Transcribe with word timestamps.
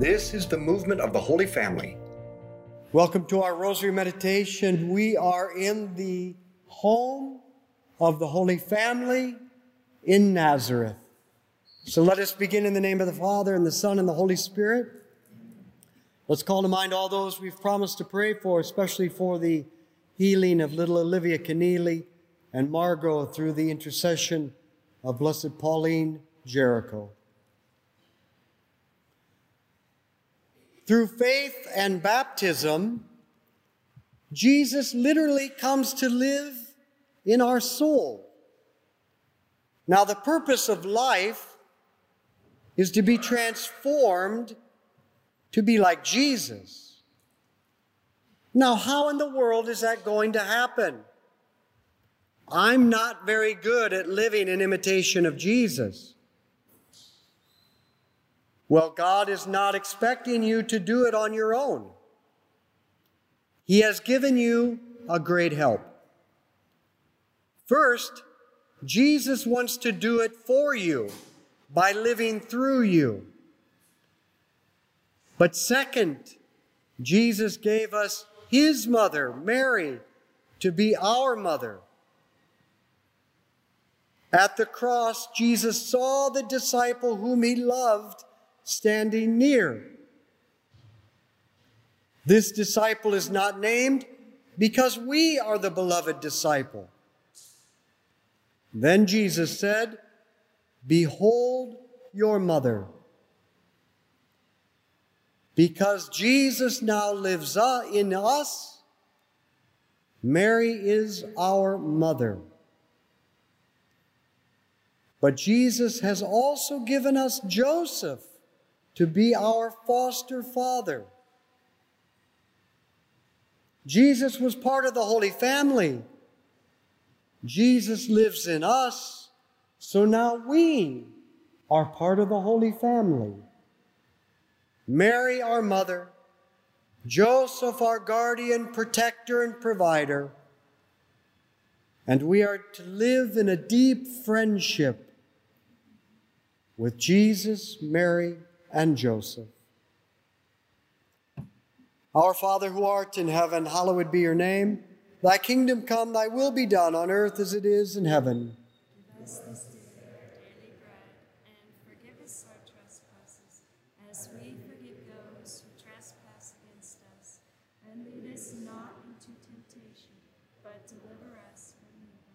This 0.00 0.32
is 0.32 0.46
the 0.46 0.56
movement 0.56 1.02
of 1.02 1.12
the 1.12 1.20
Holy 1.20 1.44
Family. 1.44 1.98
Welcome 2.90 3.26
to 3.26 3.42
our 3.42 3.54
Rosary 3.54 3.92
Meditation. 3.92 4.88
We 4.88 5.14
are 5.14 5.54
in 5.54 5.94
the 5.94 6.34
home 6.68 7.40
of 8.00 8.18
the 8.18 8.26
Holy 8.26 8.56
Family 8.56 9.36
in 10.02 10.32
Nazareth. 10.32 10.96
So 11.84 12.02
let 12.02 12.18
us 12.18 12.32
begin 12.32 12.64
in 12.64 12.72
the 12.72 12.80
name 12.80 13.02
of 13.02 13.08
the 13.08 13.12
Father, 13.12 13.54
and 13.54 13.66
the 13.66 13.70
Son, 13.70 13.98
and 13.98 14.08
the 14.08 14.14
Holy 14.14 14.36
Spirit. 14.36 14.88
Let's 16.28 16.42
call 16.42 16.62
to 16.62 16.68
mind 16.68 16.94
all 16.94 17.10
those 17.10 17.38
we've 17.38 17.60
promised 17.60 17.98
to 17.98 18.04
pray 18.04 18.32
for, 18.32 18.58
especially 18.58 19.10
for 19.10 19.38
the 19.38 19.66
healing 20.16 20.62
of 20.62 20.72
little 20.72 20.96
Olivia 20.96 21.36
Keneally 21.38 22.06
and 22.54 22.70
Margot 22.70 23.26
through 23.26 23.52
the 23.52 23.70
intercession 23.70 24.54
of 25.04 25.18
Blessed 25.18 25.58
Pauline 25.58 26.20
Jaricot. 26.46 27.10
Through 30.90 31.06
faith 31.06 31.68
and 31.72 32.02
baptism, 32.02 33.04
Jesus 34.32 34.92
literally 34.92 35.48
comes 35.48 35.94
to 35.94 36.08
live 36.08 36.52
in 37.24 37.40
our 37.40 37.60
soul. 37.60 38.28
Now, 39.86 40.04
the 40.04 40.16
purpose 40.16 40.68
of 40.68 40.84
life 40.84 41.54
is 42.76 42.90
to 42.90 43.02
be 43.02 43.18
transformed 43.18 44.56
to 45.52 45.62
be 45.62 45.78
like 45.78 46.02
Jesus. 46.02 47.02
Now, 48.52 48.74
how 48.74 49.10
in 49.10 49.18
the 49.18 49.30
world 49.30 49.68
is 49.68 49.82
that 49.82 50.04
going 50.04 50.32
to 50.32 50.40
happen? 50.40 51.02
I'm 52.48 52.88
not 52.88 53.24
very 53.24 53.54
good 53.54 53.92
at 53.92 54.08
living 54.08 54.48
in 54.48 54.60
imitation 54.60 55.24
of 55.24 55.36
Jesus. 55.36 56.16
Well, 58.70 58.90
God 58.90 59.28
is 59.28 59.48
not 59.48 59.74
expecting 59.74 60.44
you 60.44 60.62
to 60.62 60.78
do 60.78 61.04
it 61.04 61.12
on 61.12 61.34
your 61.34 61.52
own. 61.56 61.90
He 63.64 63.80
has 63.80 63.98
given 63.98 64.36
you 64.36 64.78
a 65.08 65.18
great 65.18 65.50
help. 65.50 65.80
First, 67.66 68.22
Jesus 68.84 69.44
wants 69.44 69.76
to 69.78 69.90
do 69.90 70.20
it 70.20 70.36
for 70.46 70.72
you 70.72 71.10
by 71.74 71.90
living 71.90 72.38
through 72.38 72.82
you. 72.82 73.26
But 75.36 75.56
second, 75.56 76.36
Jesus 77.02 77.56
gave 77.56 77.92
us 77.92 78.26
his 78.52 78.86
mother, 78.86 79.32
Mary, 79.32 79.98
to 80.60 80.70
be 80.70 80.94
our 80.94 81.34
mother. 81.34 81.80
At 84.32 84.56
the 84.56 84.66
cross, 84.66 85.26
Jesus 85.32 85.84
saw 85.84 86.28
the 86.28 86.44
disciple 86.44 87.16
whom 87.16 87.42
he 87.42 87.56
loved 87.56 88.22
standing 88.64 89.38
near. 89.38 89.86
This 92.26 92.52
disciple 92.52 93.14
is 93.14 93.30
not 93.30 93.58
named 93.58 94.04
because 94.58 94.98
we 94.98 95.38
are 95.38 95.58
the 95.58 95.70
beloved 95.70 96.20
disciple. 96.20 96.88
Then 98.72 99.06
Jesus 99.06 99.58
said, 99.58 99.98
Behold 100.86 101.76
your 102.12 102.38
mother. 102.38 102.86
Because 105.54 106.08
Jesus 106.08 106.80
now 106.80 107.12
lives 107.12 107.56
uh, 107.56 107.82
in 107.92 108.14
us, 108.14 108.82
Mary 110.22 110.72
is 110.72 111.24
our 111.36 111.76
mother. 111.76 112.38
But 115.20 115.36
Jesus 115.36 116.00
has 116.00 116.22
also 116.22 116.80
given 116.80 117.16
us 117.16 117.40
Joseph 117.40 118.20
to 119.00 119.06
be 119.06 119.34
our 119.34 119.72
foster 119.86 120.42
father. 120.42 121.06
Jesus 123.86 124.38
was 124.38 124.54
part 124.54 124.84
of 124.84 124.92
the 124.92 125.02
Holy 125.02 125.30
Family. 125.30 126.02
Jesus 127.42 128.10
lives 128.10 128.46
in 128.46 128.62
us, 128.62 129.30
so 129.78 130.04
now 130.04 130.34
we 130.34 131.06
are 131.70 131.86
part 131.86 132.18
of 132.18 132.28
the 132.28 132.42
Holy 132.42 132.72
Family. 132.72 133.32
Mary, 134.86 135.40
our 135.40 135.62
mother, 135.62 136.10
Joseph, 137.06 137.80
our 137.80 138.00
guardian, 138.00 138.66
protector, 138.66 139.42
and 139.42 139.58
provider, 139.62 140.30
and 142.06 142.24
we 142.24 142.42
are 142.42 142.58
to 142.58 142.82
live 142.82 143.38
in 143.38 143.48
a 143.48 143.56
deep 143.56 144.06
friendship 144.26 145.16
with 146.76 146.98
Jesus, 146.98 147.78
Mary, 147.80 148.36
and 148.72 148.96
Joseph. 148.96 149.48
Our 152.14 152.34
Father 152.34 152.70
who 152.70 152.84
art 152.84 153.18
in 153.18 153.28
heaven, 153.28 153.66
hallowed 153.66 154.10
be 154.10 154.20
your 154.20 154.34
name. 154.34 154.82
Thy 155.22 155.38
kingdom 155.38 155.82
come, 155.82 156.12
thy 156.12 156.26
will 156.28 156.50
be 156.50 156.66
done 156.66 156.94
on 156.94 157.10
earth 157.10 157.38
as 157.38 157.54
it 157.54 157.64
is 157.64 157.96
in 157.96 158.04
heaven. 158.04 158.56
Give 159.14 159.22
us 159.22 159.38
this 159.46 159.64
day 159.70 159.78
our 160.00 160.16
daily 160.42 160.74
bread, 160.80 161.12
and 161.46 161.70
forgive 161.86 162.18
us 162.24 162.46
our 162.48 162.58
trespasses, 162.66 163.62
as 164.10 164.28
we 164.34 164.56
forgive 164.66 164.96
those 165.06 165.62
who 165.62 165.70
trespass 165.76 166.54
against 166.58 166.98
us. 167.20 167.38
And 167.86 168.02
lead 168.02 168.32
us 168.32 168.54
not 168.64 169.04
into 169.06 169.30
temptation, 169.44 170.16
but 170.64 170.88
deliver 170.88 171.38
us 171.52 171.78
from 171.78 171.94
evil. 172.00 172.34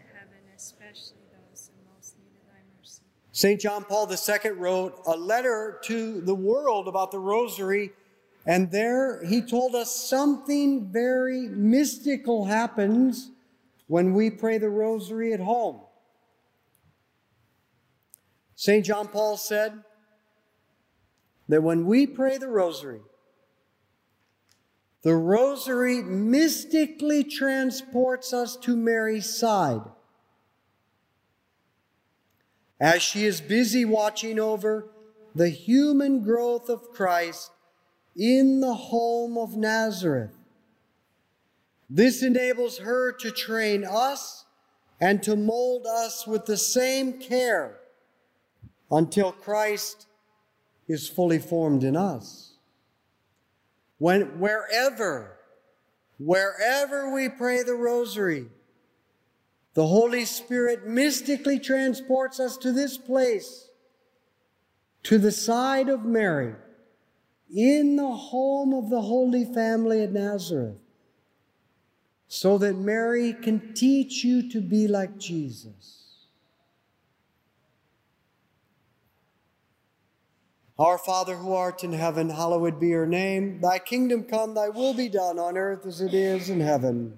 especially 0.61 1.17
those 1.31 1.69
in 1.69 1.91
most 1.91 2.15
need 2.19 2.39
thy 2.47 2.59
mercy. 2.77 3.01
St. 3.31 3.59
John 3.59 3.83
Paul 3.83 4.07
II 4.11 4.51
wrote 4.51 5.01
a 5.07 5.17
letter 5.17 5.79
to 5.85 6.21
the 6.21 6.35
world 6.35 6.87
about 6.87 7.09
the 7.09 7.17
rosary, 7.17 7.91
and 8.45 8.69
there 8.71 9.25
he 9.25 9.41
told 9.41 9.73
us 9.73 9.93
something 9.93 10.91
very 10.91 11.47
mystical 11.47 12.45
happens 12.45 13.31
when 13.87 14.13
we 14.13 14.29
pray 14.29 14.59
the 14.59 14.69
rosary 14.69 15.33
at 15.33 15.39
home. 15.39 15.81
St. 18.55 18.85
John 18.85 19.07
Paul 19.07 19.37
said 19.37 19.83
that 21.49 21.63
when 21.63 21.87
we 21.87 22.05
pray 22.05 22.37
the 22.37 22.47
rosary, 22.47 23.01
the 25.01 25.15
rosary 25.15 26.03
mystically 26.03 27.23
transports 27.23 28.31
us 28.31 28.55
to 28.57 28.75
Mary's 28.75 29.35
side 29.35 29.81
as 32.81 33.03
she 33.03 33.25
is 33.25 33.39
busy 33.39 33.85
watching 33.85 34.39
over 34.39 34.87
the 35.35 35.49
human 35.49 36.23
growth 36.23 36.67
of 36.67 36.91
Christ 36.91 37.51
in 38.17 38.59
the 38.59 38.73
home 38.73 39.37
of 39.37 39.55
Nazareth. 39.55 40.35
This 41.87 42.23
enables 42.23 42.79
her 42.79 43.11
to 43.11 43.29
train 43.29 43.85
us 43.85 44.45
and 44.99 45.21
to 45.23 45.35
mold 45.35 45.85
us 45.85 46.25
with 46.25 46.45
the 46.45 46.57
same 46.57 47.19
care 47.19 47.77
until 48.89 49.31
Christ 49.31 50.07
is 50.87 51.07
fully 51.07 51.39
formed 51.39 51.83
in 51.83 51.95
us. 51.95 52.53
When, 53.99 54.39
wherever, 54.39 55.37
wherever 56.17 57.13
we 57.13 57.29
pray 57.29 57.61
the 57.61 57.75
rosary, 57.75 58.47
the 59.73 59.87
Holy 59.87 60.25
Spirit 60.25 60.85
mystically 60.85 61.59
transports 61.59 62.39
us 62.39 62.57
to 62.57 62.71
this 62.71 62.97
place, 62.97 63.69
to 65.03 65.17
the 65.17 65.31
side 65.31 65.87
of 65.87 66.03
Mary, 66.03 66.55
in 67.53 67.95
the 67.95 68.11
home 68.11 68.73
of 68.73 68.89
the 68.89 69.01
Holy 69.01 69.45
Family 69.45 70.03
at 70.03 70.11
Nazareth, 70.11 70.79
so 72.27 72.57
that 72.57 72.75
Mary 72.75 73.33
can 73.33 73.73
teach 73.73 74.23
you 74.23 74.49
to 74.49 74.61
be 74.61 74.87
like 74.87 75.17
Jesus. 75.17 76.01
Our 80.77 80.97
Father 80.97 81.35
who 81.35 81.53
art 81.53 81.83
in 81.83 81.93
heaven, 81.93 82.29
hallowed 82.29 82.79
be 82.79 82.87
your 82.87 83.05
name. 83.05 83.61
Thy 83.61 83.77
kingdom 83.77 84.23
come, 84.23 84.55
thy 84.55 84.69
will 84.69 84.95
be 84.95 85.09
done 85.09 85.37
on 85.37 85.55
earth 85.55 85.85
as 85.85 86.01
it 86.01 86.13
is 86.13 86.49
in 86.49 86.59
heaven. 86.59 87.17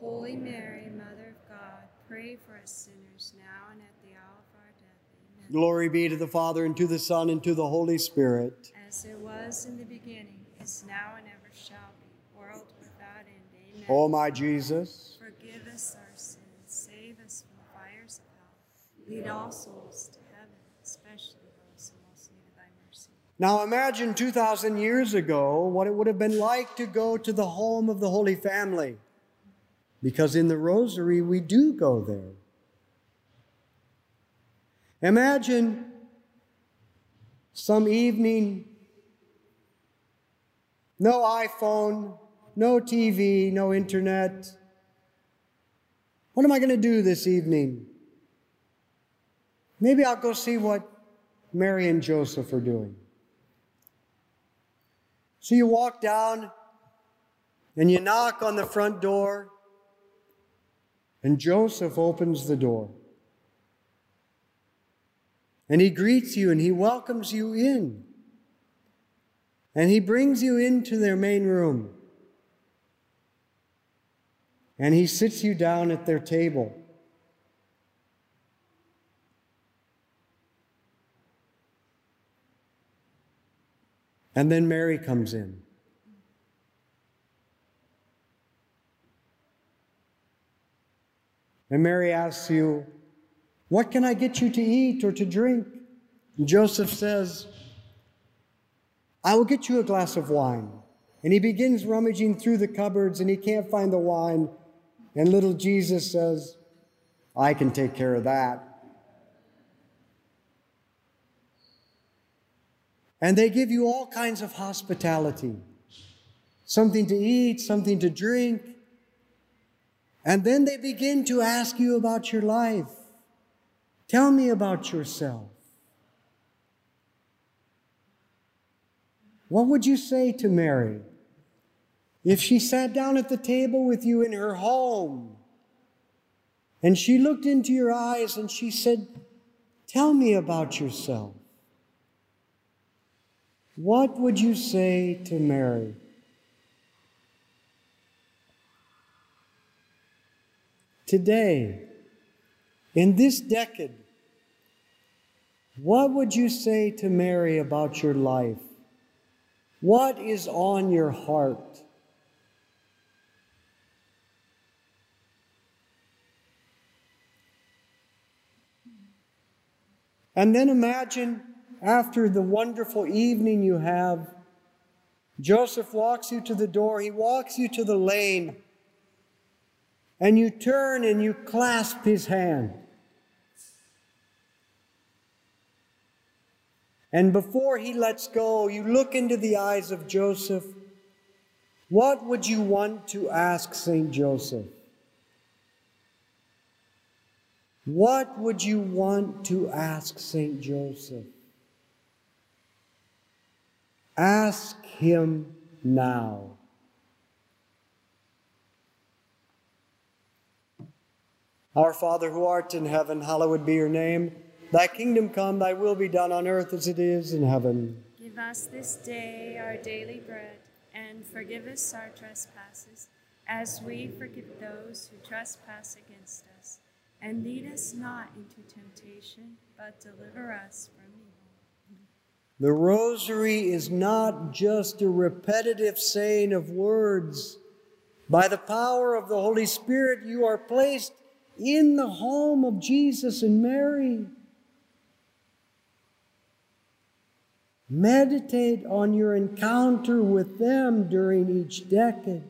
Holy 0.00 0.34
Mary, 0.34 0.88
Mother 0.96 1.36
of 1.36 1.48
God, 1.48 1.84
pray 2.08 2.34
for 2.34 2.58
us 2.62 2.72
sinners, 2.72 3.34
now 3.36 3.70
and 3.70 3.82
at 3.82 3.92
the 4.02 4.14
hour 4.14 4.38
of 4.38 4.58
our 4.58 4.72
death. 4.80 4.96
Amen. 5.36 5.52
Glory 5.52 5.90
be 5.90 6.08
to 6.08 6.16
the 6.16 6.26
Father, 6.26 6.64
and 6.64 6.74
to 6.78 6.86
the 6.86 6.98
Son, 6.98 7.28
and 7.28 7.44
to 7.44 7.54
the 7.54 7.66
Holy 7.66 7.98
Spirit. 7.98 8.72
As 8.88 9.04
it 9.04 9.18
was 9.18 9.66
in 9.66 9.76
the 9.76 9.84
beginning, 9.84 10.40
is 10.58 10.84
now, 10.88 11.16
and 11.18 11.26
ever 11.26 11.52
shall 11.52 11.76
be, 12.00 12.38
world 12.38 12.72
without 12.80 13.26
end. 13.26 13.74
Amen. 13.74 13.86
O 13.90 14.08
my 14.08 14.30
Jesus, 14.30 15.18
Forgive 15.18 15.66
us 15.66 15.96
our 15.96 16.16
sins, 16.16 16.40
save 16.66 17.16
us 17.22 17.44
from 17.44 17.58
the 17.58 17.78
fires 17.78 18.20
of 18.20 18.32
hell. 18.38 19.16
Lead 19.18 19.28
all 19.28 19.52
souls 19.52 20.08
to 20.14 20.18
heaven, 20.34 20.56
especially 20.82 21.50
those 21.74 21.92
who 21.92 22.10
most 22.10 22.30
need 22.32 22.40
of 22.48 22.56
thy 22.56 22.70
mercy. 22.88 23.10
Now 23.38 23.62
imagine 23.62 24.14
2,000 24.14 24.78
years 24.78 25.12
ago 25.12 25.66
what 25.66 25.86
it 25.86 25.92
would 25.92 26.06
have 26.06 26.18
been 26.18 26.38
like 26.38 26.74
to 26.76 26.86
go 26.86 27.18
to 27.18 27.32
the 27.34 27.46
home 27.46 27.90
of 27.90 28.00
the 28.00 28.08
Holy 28.08 28.34
Family. 28.34 28.96
Because 30.02 30.34
in 30.34 30.48
the 30.48 30.56
Rosary, 30.56 31.20
we 31.20 31.40
do 31.40 31.72
go 31.72 32.00
there. 32.02 32.32
Imagine 35.02 35.86
some 37.52 37.88
evening 37.88 38.70
No 41.02 41.22
iPhone, 41.22 42.18
no 42.54 42.78
TV, 42.78 43.50
no 43.50 43.72
internet. 43.72 44.46
What 46.34 46.44
am 46.44 46.52
I 46.52 46.58
going 46.58 46.68
to 46.68 46.76
do 46.76 47.00
this 47.00 47.26
evening? 47.26 47.86
Maybe 49.80 50.04
I'll 50.04 50.14
go 50.14 50.34
see 50.34 50.58
what 50.58 50.86
Mary 51.54 51.88
and 51.88 52.02
Joseph 52.02 52.52
are 52.52 52.60
doing. 52.60 52.94
So 55.40 55.54
you 55.54 55.66
walk 55.66 56.02
down 56.02 56.50
and 57.78 57.90
you 57.90 57.98
knock 57.98 58.42
on 58.42 58.56
the 58.56 58.66
front 58.66 59.00
door, 59.00 59.48
and 61.22 61.38
Joseph 61.38 61.98
opens 61.98 62.46
the 62.46 62.56
door. 62.56 62.90
And 65.68 65.80
he 65.80 65.90
greets 65.90 66.36
you 66.36 66.50
and 66.50 66.60
he 66.60 66.72
welcomes 66.72 67.32
you 67.32 67.52
in. 67.52 68.04
And 69.74 69.90
he 69.90 70.00
brings 70.00 70.42
you 70.42 70.58
into 70.58 70.96
their 70.96 71.16
main 71.16 71.44
room. 71.44 71.90
And 74.78 74.94
he 74.94 75.06
sits 75.06 75.44
you 75.44 75.54
down 75.54 75.90
at 75.90 76.06
their 76.06 76.18
table. 76.18 76.74
And 84.34 84.50
then 84.50 84.66
Mary 84.66 84.98
comes 84.98 85.34
in. 85.34 85.62
And 91.70 91.82
Mary 91.82 92.12
asks 92.12 92.50
you, 92.50 92.84
What 93.68 93.90
can 93.90 94.04
I 94.04 94.14
get 94.14 94.40
you 94.40 94.50
to 94.50 94.62
eat 94.62 95.04
or 95.04 95.12
to 95.12 95.24
drink? 95.24 95.66
And 96.36 96.46
Joseph 96.46 96.90
says, 96.90 97.46
I 99.22 99.34
will 99.36 99.44
get 99.44 99.68
you 99.68 99.78
a 99.80 99.84
glass 99.84 100.16
of 100.16 100.30
wine. 100.30 100.70
And 101.22 101.32
he 101.32 101.38
begins 101.38 101.84
rummaging 101.84 102.38
through 102.38 102.58
the 102.58 102.68
cupboards 102.68 103.20
and 103.20 103.28
he 103.28 103.36
can't 103.36 103.70
find 103.70 103.92
the 103.92 103.98
wine. 103.98 104.48
And 105.14 105.28
little 105.28 105.52
Jesus 105.52 106.10
says, 106.10 106.56
I 107.36 107.54
can 107.54 107.70
take 107.70 107.94
care 107.94 108.14
of 108.14 108.24
that. 108.24 108.66
And 113.20 113.36
they 113.36 113.50
give 113.50 113.70
you 113.70 113.86
all 113.86 114.06
kinds 114.06 114.40
of 114.40 114.54
hospitality 114.54 115.56
something 116.64 117.04
to 117.04 117.16
eat, 117.16 117.60
something 117.60 117.98
to 117.98 118.08
drink. 118.08 118.62
And 120.24 120.44
then 120.44 120.64
they 120.64 120.76
begin 120.76 121.24
to 121.26 121.40
ask 121.40 121.78
you 121.78 121.96
about 121.96 122.32
your 122.32 122.42
life. 122.42 122.90
Tell 124.06 124.30
me 124.30 124.48
about 124.50 124.92
yourself. 124.92 125.48
What 129.48 129.66
would 129.66 129.86
you 129.86 129.96
say 129.96 130.32
to 130.32 130.48
Mary 130.48 131.00
if 132.22 132.40
she 132.40 132.58
sat 132.58 132.92
down 132.92 133.16
at 133.16 133.28
the 133.28 133.36
table 133.36 133.86
with 133.86 134.04
you 134.04 134.22
in 134.22 134.32
her 134.32 134.54
home 134.54 135.36
and 136.82 136.96
she 136.96 137.18
looked 137.18 137.46
into 137.46 137.72
your 137.72 137.92
eyes 137.92 138.36
and 138.36 138.50
she 138.50 138.70
said, 138.70 139.08
Tell 139.88 140.12
me 140.12 140.34
about 140.34 140.78
yourself? 140.78 141.34
What 143.74 144.20
would 144.20 144.38
you 144.38 144.54
say 144.54 145.20
to 145.24 145.40
Mary? 145.40 145.96
Today, 151.10 151.88
in 152.94 153.16
this 153.16 153.40
decade, 153.40 153.96
what 155.82 156.14
would 156.14 156.36
you 156.36 156.48
say 156.48 156.92
to 156.92 157.08
Mary 157.08 157.58
about 157.58 158.00
your 158.00 158.14
life? 158.14 158.62
What 159.80 160.20
is 160.20 160.46
on 160.46 160.92
your 160.92 161.10
heart? 161.10 161.82
And 170.36 170.54
then 170.54 170.68
imagine 170.68 171.42
after 171.82 172.28
the 172.28 172.40
wonderful 172.40 173.04
evening 173.08 173.64
you 173.64 173.78
have, 173.78 174.32
Joseph 175.40 175.92
walks 175.92 176.30
you 176.30 176.40
to 176.42 176.54
the 176.54 176.68
door, 176.68 177.00
he 177.00 177.10
walks 177.10 177.58
you 177.58 177.68
to 177.70 177.82
the 177.82 177.96
lane, 177.96 178.58
and 180.20 180.38
you 180.38 180.50
turn 180.50 181.04
and 181.04 181.22
you 181.22 181.32
clasp 181.32 182.04
his 182.04 182.26
hand. 182.26 182.74
And 187.12 187.32
before 187.32 187.78
he 187.78 187.94
lets 187.94 188.28
go, 188.28 188.68
you 188.68 188.84
look 188.84 189.14
into 189.14 189.36
the 189.36 189.56
eyes 189.56 189.90
of 189.90 190.06
Joseph. 190.06 190.64
What 191.88 192.24
would 192.24 192.46
you 192.46 192.60
want 192.60 193.08
to 193.08 193.30
ask 193.30 193.74
St. 193.74 194.12
Joseph? 194.12 194.66
What 197.84 198.38
would 198.38 198.62
you 198.62 198.78
want 198.78 199.44
to 199.46 199.68
ask 199.70 200.18
St. 200.18 200.60
Joseph? 200.60 201.26
Ask 204.16 204.84
him 204.84 205.52
now. 205.82 206.59
Our 211.76 211.92
Father 211.92 212.32
who 212.32 212.44
art 212.44 212.74
in 212.74 212.84
heaven, 212.84 213.20
hallowed 213.20 213.64
be 213.64 213.74
your 213.74 213.88
name. 213.88 214.32
Thy 214.72 214.88
kingdom 214.88 215.30
come, 215.30 215.60
thy 215.60 215.72
will 215.72 215.94
be 215.94 216.08
done 216.08 216.32
on 216.32 216.48
earth 216.48 216.72
as 216.72 216.88
it 216.88 216.98
is 216.98 217.32
in 217.32 217.44
heaven. 217.44 218.02
Give 218.20 218.36
us 218.38 218.66
this 218.66 218.96
day 218.96 219.56
our 219.64 219.76
daily 219.76 220.20
bread, 220.26 220.58
and 220.92 221.24
forgive 221.24 221.68
us 221.68 221.94
our 221.94 222.08
trespasses, 222.08 223.08
as 223.46 223.80
we 223.82 224.08
forgive 224.08 224.46
those 224.60 225.10
who 225.12 225.28
trespass 225.28 225.96
against 225.96 226.44
us. 226.58 226.80
And 227.22 227.44
lead 227.44 227.70
us 227.72 227.94
not 227.94 228.30
into 228.34 228.68
temptation, 228.68 229.56
but 229.76 230.00
deliver 230.00 230.52
us 230.52 230.90
from 230.96 231.12
evil. 231.12 232.00
The 232.58 232.72
rosary 232.72 233.70
is 233.70 233.90
not 233.90 234.52
just 234.52 235.02
a 235.02 235.08
repetitive 235.08 236.00
saying 236.00 236.52
of 236.52 236.70
words. 236.70 237.58
By 238.28 238.48
the 238.48 238.58
power 238.58 239.14
of 239.14 239.28
the 239.28 239.40
Holy 239.40 239.66
Spirit, 239.66 240.26
you 240.26 240.44
are 240.44 240.58
placed 240.58 241.12
in 241.60 241.96
the 241.96 242.08
home 242.08 242.64
of 242.64 242.80
Jesus 242.80 243.42
and 243.42 243.62
Mary. 243.62 244.26
Meditate 247.88 248.86
on 248.86 249.12
your 249.12 249.34
encounter 249.34 250.22
with 250.22 250.58
them 250.58 251.08
during 251.08 251.50
each 251.50 251.88
decade. 251.90 252.44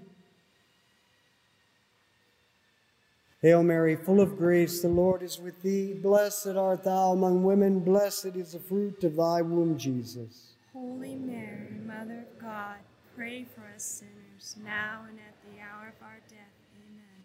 Hail 3.43 3.63
Mary, 3.63 3.97
full 3.97 4.21
of 4.21 4.37
grace, 4.37 4.83
the 4.83 4.89
Lord 4.89 5.23
is 5.23 5.39
with 5.39 5.63
thee. 5.63 5.95
Blessed 5.95 6.49
art 6.49 6.85
thou 6.85 7.13
among 7.13 7.43
women, 7.43 7.81
blessed 7.81 8.37
is 8.37 8.53
the 8.53 8.59
fruit 8.59 9.03
of 9.03 9.17
thy 9.17 9.41
womb, 9.41 9.79
Jesus. 9.79 10.53
Holy 10.75 11.17
Mary, 11.17 11.73
Mother 11.87 12.27
of 12.31 12.39
God, 12.39 12.77
pray 13.17 13.47
for 13.55 13.63
us 13.75 13.83
sinners, 13.83 14.57
now 14.63 15.07
and 15.09 15.19
at 15.19 15.35
the 15.43 15.59
hour 15.63 15.89
of 15.89 16.03
our 16.03 16.21
death. 16.29 16.40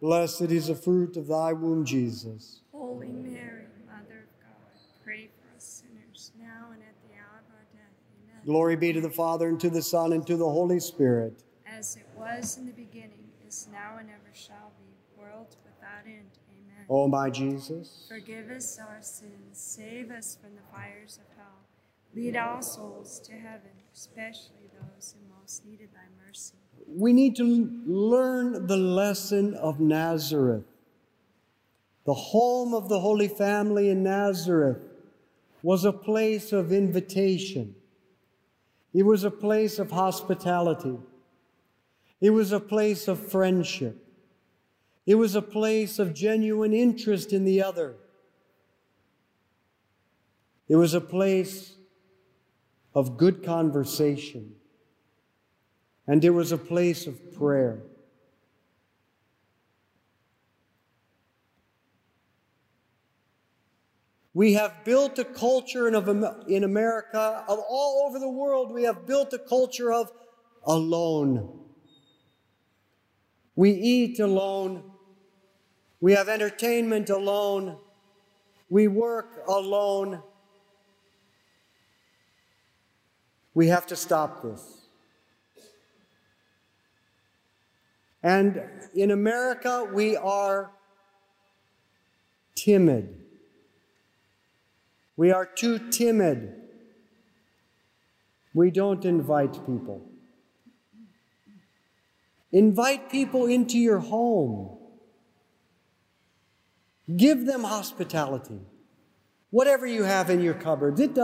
Blessed 0.00 0.42
is 0.42 0.68
the 0.68 0.76
fruit 0.76 1.16
of 1.16 1.26
thy 1.26 1.52
womb, 1.52 1.84
Jesus. 1.84 2.60
Holy 2.70 3.08
Mary, 3.08 3.66
Mother 3.84 4.26
of 4.26 4.40
God, 4.40 4.80
pray 5.04 5.26
for 5.26 5.56
us 5.56 5.82
sinners 5.82 6.30
now 6.38 6.70
and 6.72 6.80
at 6.82 6.94
the 7.02 7.14
hour 7.16 7.42
of 7.42 7.52
our 7.52 7.66
death. 7.72 7.96
Amen. 8.22 8.40
Glory 8.46 8.76
be 8.76 8.92
to 8.92 9.00
the 9.00 9.10
Father, 9.10 9.48
and 9.48 9.58
to 9.58 9.68
the 9.68 9.82
Son, 9.82 10.12
and 10.12 10.24
to 10.26 10.36
the 10.36 10.48
Holy 10.48 10.78
Spirit. 10.78 11.42
As 11.66 11.96
it 11.96 12.06
was 12.16 12.58
in 12.58 12.66
the 12.66 12.72
beginning, 12.72 13.28
is 13.48 13.66
now, 13.72 13.96
and 13.98 14.08
ever 14.08 14.32
shall 14.32 14.72
be, 14.78 15.20
world 15.20 15.56
without 15.64 16.06
end. 16.06 16.38
Amen. 16.52 16.86
O 16.88 17.08
my 17.08 17.28
Jesus. 17.28 18.06
Forgive 18.08 18.50
us 18.50 18.78
our 18.78 18.98
sins, 19.00 19.32
save 19.54 20.12
us 20.12 20.38
from 20.40 20.54
the 20.54 20.62
fires 20.72 21.18
of 21.18 21.36
hell. 21.36 21.58
Lead 22.14 22.36
all 22.36 22.62
souls 22.62 23.18
to 23.20 23.32
heaven, 23.32 23.72
especially 23.92 24.70
those 24.80 25.14
who 25.14 25.40
most 25.40 25.66
needed 25.66 25.88
thy 25.92 26.06
mercy. 26.24 26.54
We 26.86 27.12
need 27.12 27.36
to 27.36 27.70
learn 27.86 28.66
the 28.66 28.76
lesson 28.76 29.54
of 29.54 29.80
Nazareth. 29.80 30.64
The 32.04 32.14
home 32.14 32.74
of 32.74 32.88
the 32.88 33.00
Holy 33.00 33.28
Family 33.28 33.90
in 33.90 34.02
Nazareth 34.02 34.78
was 35.62 35.84
a 35.84 35.92
place 35.92 36.52
of 36.52 36.72
invitation. 36.72 37.74
It 38.94 39.02
was 39.02 39.24
a 39.24 39.30
place 39.30 39.78
of 39.78 39.90
hospitality. 39.90 40.98
It 42.20 42.30
was 42.30 42.52
a 42.52 42.60
place 42.60 43.08
of 43.08 43.18
friendship. 43.18 44.04
It 45.06 45.16
was 45.16 45.34
a 45.34 45.42
place 45.42 45.98
of 45.98 46.14
genuine 46.14 46.72
interest 46.72 47.32
in 47.32 47.44
the 47.44 47.62
other. 47.62 47.96
It 50.68 50.76
was 50.76 50.94
a 50.94 51.00
place 51.00 51.74
of 52.94 53.16
good 53.16 53.44
conversation 53.44 54.54
and 56.08 56.24
it 56.24 56.30
was 56.30 56.50
a 56.50 56.58
place 56.58 57.06
of 57.06 57.34
prayer. 57.36 57.82
We 64.32 64.54
have 64.54 64.84
built 64.84 65.18
a 65.18 65.24
culture 65.24 65.86
in, 65.86 66.64
America, 66.64 67.44
of 67.46 67.58
all 67.68 68.06
over 68.08 68.18
the 68.18 68.28
world, 68.28 68.72
we 68.72 68.84
have 68.84 69.06
built 69.06 69.32
a 69.32 69.38
culture 69.38 69.92
of 69.92 70.10
alone. 70.64 71.60
We 73.54 73.72
eat 73.72 74.20
alone. 74.20 74.84
We 76.00 76.12
have 76.12 76.28
entertainment 76.28 77.10
alone. 77.10 77.76
We 78.70 78.86
work 78.86 79.42
alone. 79.48 80.22
We 83.54 83.66
have 83.68 83.86
to 83.88 83.96
stop 83.96 84.42
this. 84.42 84.77
And 88.22 88.62
in 88.94 89.10
America, 89.10 89.88
we 89.92 90.16
are 90.16 90.72
timid. 92.54 93.14
We 95.16 95.30
are 95.30 95.46
too 95.46 95.90
timid. 95.90 96.54
We 98.54 98.70
don't 98.70 99.04
invite 99.04 99.52
people. 99.52 100.04
Invite 102.50 103.10
people 103.10 103.46
into 103.46 103.78
your 103.78 103.98
home. 103.98 104.76
Give 107.16 107.46
them 107.46 107.62
hospitality. 107.62 108.60
Whatever 109.50 109.86
you 109.86 110.02
have 110.04 110.28
in 110.28 110.40
your 110.40 110.54
cupboard, 110.54 110.98
it 110.98 111.16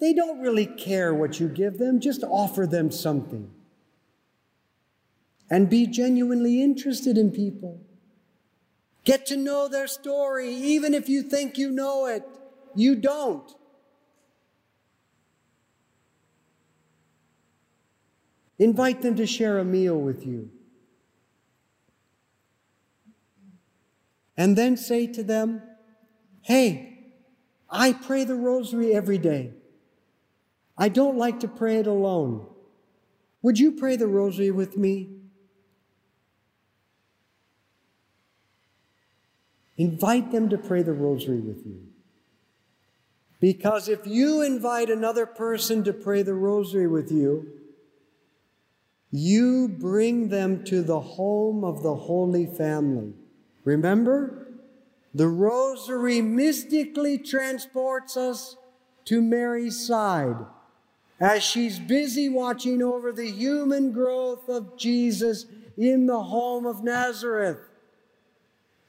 they 0.00 0.12
don't 0.12 0.40
really 0.40 0.66
care 0.66 1.14
what 1.14 1.38
you 1.38 1.48
give 1.48 1.78
them, 1.78 2.00
just 2.00 2.24
offer 2.24 2.66
them 2.66 2.90
something 2.90 3.50
and 5.54 5.70
be 5.70 5.86
genuinely 5.86 6.60
interested 6.60 7.16
in 7.16 7.30
people. 7.30 7.80
Get 9.04 9.24
to 9.26 9.36
know 9.36 9.68
their 9.68 9.86
story, 9.86 10.52
even 10.52 10.94
if 10.94 11.08
you 11.08 11.22
think 11.22 11.56
you 11.56 11.70
know 11.70 12.06
it. 12.06 12.24
You 12.74 12.96
don't. 12.96 13.48
Invite 18.58 19.02
them 19.02 19.14
to 19.14 19.28
share 19.28 19.60
a 19.60 19.64
meal 19.64 19.96
with 19.96 20.26
you. 20.26 20.50
And 24.36 24.58
then 24.58 24.76
say 24.76 25.06
to 25.06 25.22
them, 25.22 25.62
Hey, 26.42 27.12
I 27.70 27.92
pray 27.92 28.24
the 28.24 28.34
rosary 28.34 28.92
every 28.92 29.18
day. 29.18 29.52
I 30.76 30.88
don't 30.88 31.16
like 31.16 31.38
to 31.38 31.46
pray 31.46 31.76
it 31.76 31.86
alone. 31.86 32.44
Would 33.42 33.60
you 33.60 33.70
pray 33.70 33.94
the 33.94 34.08
rosary 34.08 34.50
with 34.50 34.76
me? 34.76 35.13
Invite 39.76 40.30
them 40.30 40.48
to 40.50 40.58
pray 40.58 40.82
the 40.82 40.92
rosary 40.92 41.40
with 41.40 41.66
you. 41.66 41.80
Because 43.40 43.88
if 43.88 44.06
you 44.06 44.42
invite 44.42 44.88
another 44.88 45.26
person 45.26 45.84
to 45.84 45.92
pray 45.92 46.22
the 46.22 46.34
rosary 46.34 46.86
with 46.86 47.10
you, 47.10 47.46
you 49.10 49.68
bring 49.68 50.28
them 50.28 50.64
to 50.64 50.82
the 50.82 51.00
home 51.00 51.62
of 51.62 51.82
the 51.82 51.94
Holy 51.94 52.46
Family. 52.46 53.12
Remember? 53.64 54.48
The 55.14 55.28
rosary 55.28 56.20
mystically 56.20 57.18
transports 57.18 58.16
us 58.16 58.56
to 59.04 59.20
Mary's 59.20 59.86
side 59.86 60.36
as 61.20 61.42
she's 61.42 61.78
busy 61.78 62.28
watching 62.28 62.82
over 62.82 63.12
the 63.12 63.30
human 63.30 63.92
growth 63.92 64.48
of 64.48 64.76
Jesus 64.76 65.46
in 65.76 66.06
the 66.06 66.22
home 66.22 66.66
of 66.66 66.82
Nazareth. 66.82 67.58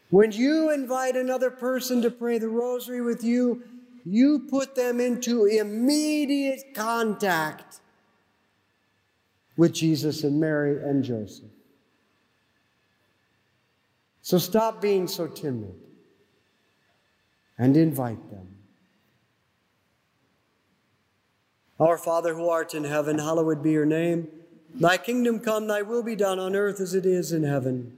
When 0.10 0.32
you 0.32 0.72
invite 0.72 1.16
another 1.16 1.50
person 1.50 2.02
to 2.02 2.12
pray 2.12 2.38
the 2.38 2.50
rosary 2.50 3.02
with 3.02 3.24
you, 3.24 3.64
you 4.06 4.40
put 4.50 4.76
them 4.76 5.00
into 5.00 5.46
immediate 5.46 6.76
contact 6.76 7.80
with 9.58 9.74
Jesus 9.74 10.24
and 10.24 10.40
Mary 10.40 10.78
and 10.84 11.04
Joseph. 11.04 11.50
So 14.22 14.38
stop 14.38 14.82
being 14.82 15.08
so 15.08 15.28
timid 15.28 15.76
and 17.58 17.76
invite 17.76 18.30
them. 18.30 18.48
Our 21.80 21.98
Father 21.98 22.36
who 22.36 22.48
art 22.48 22.74
in 22.74 22.86
heaven, 22.86 23.20
hallowed 23.20 23.62
be 23.62 23.72
your 23.72 23.86
name. 23.86 24.28
Thy 24.74 24.98
kingdom 24.98 25.40
come, 25.40 25.68
thy 25.68 25.82
will 25.82 26.04
be 26.04 26.16
done 26.16 26.40
on 26.40 26.56
earth 26.56 26.80
as 26.80 26.94
it 26.94 27.06
is 27.06 27.32
in 27.32 27.44
heaven. 27.44 27.98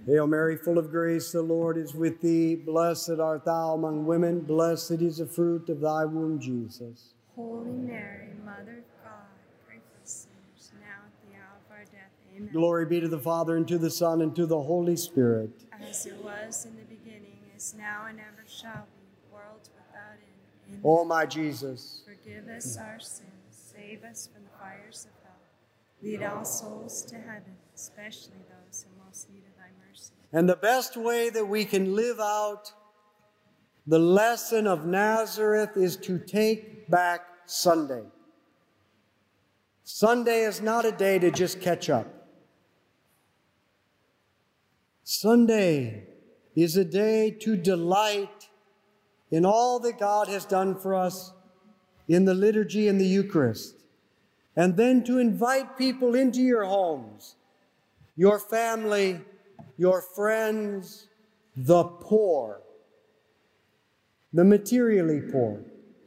Hail 0.11 0.27
Mary, 0.27 0.57
full 0.57 0.77
of 0.77 0.91
grace, 0.91 1.31
the 1.31 1.41
Lord 1.41 1.77
is 1.77 1.95
with 1.95 2.19
thee. 2.19 2.55
Blessed 2.55 3.21
art 3.21 3.45
thou 3.45 3.75
among 3.75 4.05
women, 4.05 4.41
blessed 4.41 5.01
is 5.01 5.19
the 5.19 5.25
fruit 5.25 5.69
of 5.69 5.79
thy 5.79 6.03
womb, 6.03 6.37
Jesus. 6.37 7.13
Holy 7.33 7.71
Mary, 7.71 8.27
Mother 8.43 8.79
of 8.79 9.05
God, 9.05 9.31
pray 9.65 9.77
for 9.77 10.03
us 10.03 10.27
sinners 10.27 10.73
now 10.81 11.05
at 11.05 11.29
the 11.29 11.37
hour 11.37 11.55
of 11.65 11.71
our 11.71 11.85
death. 11.85 12.11
Amen. 12.35 12.49
Glory 12.51 12.85
be 12.87 12.99
to 12.99 13.07
the 13.07 13.19
Father, 13.19 13.55
and 13.55 13.65
to 13.69 13.77
the 13.77 13.89
Son, 13.89 14.21
and 14.21 14.35
to 14.35 14.45
the 14.45 14.61
Holy 14.61 14.97
Spirit. 14.97 15.51
As 15.79 16.05
it 16.05 16.21
was 16.21 16.65
in 16.65 16.75
the 16.75 16.83
beginning, 16.93 17.37
is 17.55 17.73
now, 17.77 18.07
and 18.09 18.19
ever 18.19 18.43
shall 18.45 18.87
be, 18.91 19.33
world 19.33 19.69
without 19.77 20.19
end. 20.19 20.73
Amen. 20.73 20.81
O 20.83 21.05
my 21.05 21.25
Jesus, 21.25 22.03
Forgive 22.05 22.49
us 22.49 22.75
our 22.75 22.99
sins, 22.99 23.29
save 23.49 24.03
us 24.03 24.27
from 24.27 24.43
the 24.43 24.59
fires 24.59 25.05
of 25.05 25.23
hell. 25.23 25.39
Lead 26.03 26.21
all 26.21 26.43
souls 26.43 27.05
to 27.05 27.15
heaven, 27.15 27.55
especially 27.73 28.43
those 28.49 28.83
in 28.83 29.05
most 29.05 29.29
need 29.29 29.43
of. 29.45 29.60
And 30.33 30.47
the 30.47 30.55
best 30.55 30.95
way 30.95 31.29
that 31.29 31.47
we 31.47 31.65
can 31.65 31.95
live 31.95 32.19
out 32.19 32.71
the 33.87 33.99
lesson 33.99 34.67
of 34.67 34.85
Nazareth 34.85 35.75
is 35.75 35.97
to 35.97 36.19
take 36.19 36.89
back 36.89 37.21
Sunday. 37.45 38.03
Sunday 39.83 40.43
is 40.43 40.61
not 40.61 40.85
a 40.85 40.91
day 40.91 41.19
to 41.19 41.31
just 41.31 41.59
catch 41.59 41.89
up. 41.89 42.07
Sunday 45.03 46.07
is 46.55 46.77
a 46.77 46.85
day 46.85 47.31
to 47.31 47.57
delight 47.57 48.49
in 49.31 49.45
all 49.45 49.79
that 49.79 49.99
God 49.99 50.27
has 50.27 50.45
done 50.45 50.75
for 50.75 50.93
us 50.93 51.33
in 52.07 52.25
the 52.25 52.33
liturgy 52.33 52.87
and 52.87 52.99
the 52.99 53.05
Eucharist, 53.05 53.75
and 54.55 54.77
then 54.77 55.03
to 55.05 55.17
invite 55.17 55.77
people 55.77 56.13
into 56.15 56.41
your 56.41 56.65
homes, 56.65 57.35
your 58.15 58.37
family, 58.37 59.21
your 59.81 59.99
friends, 59.99 61.07
the 61.55 61.83
poor, 61.83 62.61
the 64.31 64.43
materially 64.43 65.19
poor, 65.31 65.59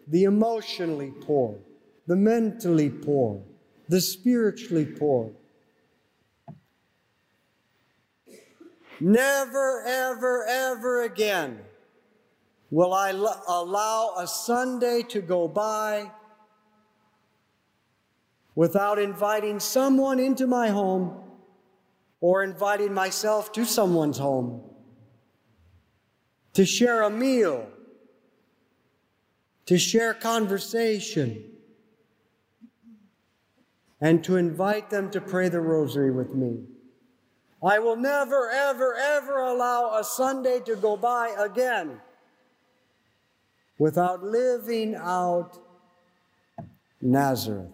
the 0.06 0.22
emotionally 0.22 1.12
poor, 1.22 1.58
the 2.06 2.14
mentally 2.14 2.88
poor, 2.88 3.42
the 3.88 4.00
spiritually 4.00 4.87
poor. 4.87 5.32
Never, 9.00 9.82
ever, 9.84 10.46
ever 10.48 11.02
again 11.02 11.58
will 12.70 12.94
I 12.94 13.10
allow 13.10 14.14
a 14.16 14.28
Sunday 14.28 15.02
to 15.08 15.20
go 15.20 15.48
by 15.48 16.12
without 18.54 19.00
inviting 19.00 19.58
someone 19.58 20.20
into 20.20 20.46
my 20.46 20.68
home 20.68 21.23
or 22.24 22.42
inviting 22.42 22.94
myself 22.94 23.52
to 23.52 23.66
someone's 23.66 24.16
home 24.16 24.62
to 26.54 26.64
share 26.64 27.02
a 27.02 27.10
meal, 27.10 27.68
to 29.66 29.76
share 29.76 30.14
conversation, 30.14 31.44
and 34.00 34.24
to 34.24 34.37
invite 34.37 34.88
them 34.88 35.10
to 35.10 35.20
pray 35.20 35.50
the 35.50 35.60
rosary 35.60 36.10
with 36.10 36.32
me. 36.34 36.60
I 37.62 37.78
will 37.78 37.96
never, 37.96 38.48
ever, 38.48 38.94
ever 38.94 39.42
allow 39.42 39.98
a 39.98 40.02
Sunday 40.02 40.60
to 40.60 40.76
go 40.76 40.96
by 40.96 41.34
again 41.38 42.00
without 43.78 44.24
living 44.24 44.94
out 44.94 45.58
Nazareth. 47.02 47.73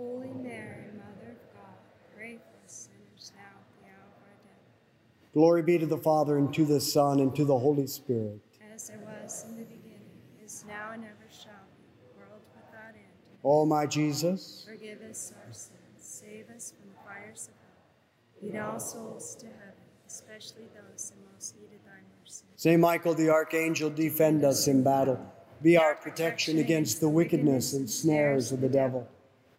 Holy 0.00 0.32
Mary, 0.42 0.86
Mother 0.96 1.32
of 1.32 1.54
God, 1.54 1.76
pray 2.16 2.36
for 2.36 2.64
us 2.64 2.88
sinners 2.88 3.32
now 3.36 3.52
at 3.52 3.68
the 3.76 3.86
hour 3.86 4.08
of 4.08 4.22
our 4.24 4.36
death. 4.46 5.34
Glory 5.34 5.62
be 5.62 5.76
to 5.76 5.84
the 5.84 5.98
Father, 5.98 6.38
and 6.38 6.54
to 6.54 6.64
the 6.64 6.80
Son, 6.80 7.20
and 7.20 7.36
to 7.36 7.44
the 7.44 7.58
Holy 7.58 7.86
Spirit. 7.86 8.40
As 8.74 8.88
it 8.88 8.98
was 9.00 9.44
in 9.46 9.58
the 9.58 9.64
beginning, 9.64 10.08
is 10.42 10.64
now, 10.66 10.92
and 10.94 11.04
ever 11.04 11.28
shall 11.30 11.66
be, 11.76 12.18
world 12.18 12.40
without 12.54 12.94
end. 12.94 13.40
O 13.44 13.66
my 13.66 13.84
Jesus, 13.84 14.66
Forgive 14.66 15.02
us 15.02 15.34
our 15.36 15.52
sins, 15.52 15.76
save 15.98 16.48
us 16.56 16.72
from 16.72 16.88
the 16.88 16.96
fires 17.04 17.50
of 17.50 17.54
hell. 17.60 18.50
Lead 18.50 18.58
all 18.58 18.80
souls 18.80 19.34
to 19.34 19.46
heaven, 19.46 19.84
especially 20.08 20.68
those 20.74 21.12
in 21.14 21.34
most 21.34 21.56
need 21.56 21.76
of 21.76 21.84
thy 21.84 22.00
mercy. 22.22 22.44
Saint 22.56 22.80
Michael 22.80 23.12
the 23.12 23.28
Archangel, 23.28 23.90
defend 23.90 24.44
us 24.44 24.66
in 24.66 24.82
battle. 24.82 25.20
Be 25.62 25.76
our 25.76 25.94
protection 25.94 26.56
against 26.56 27.02
the 27.02 27.08
wickedness 27.10 27.74
and 27.74 27.90
snares 27.90 28.50
of 28.50 28.62
the 28.62 28.68
devil. 28.70 29.06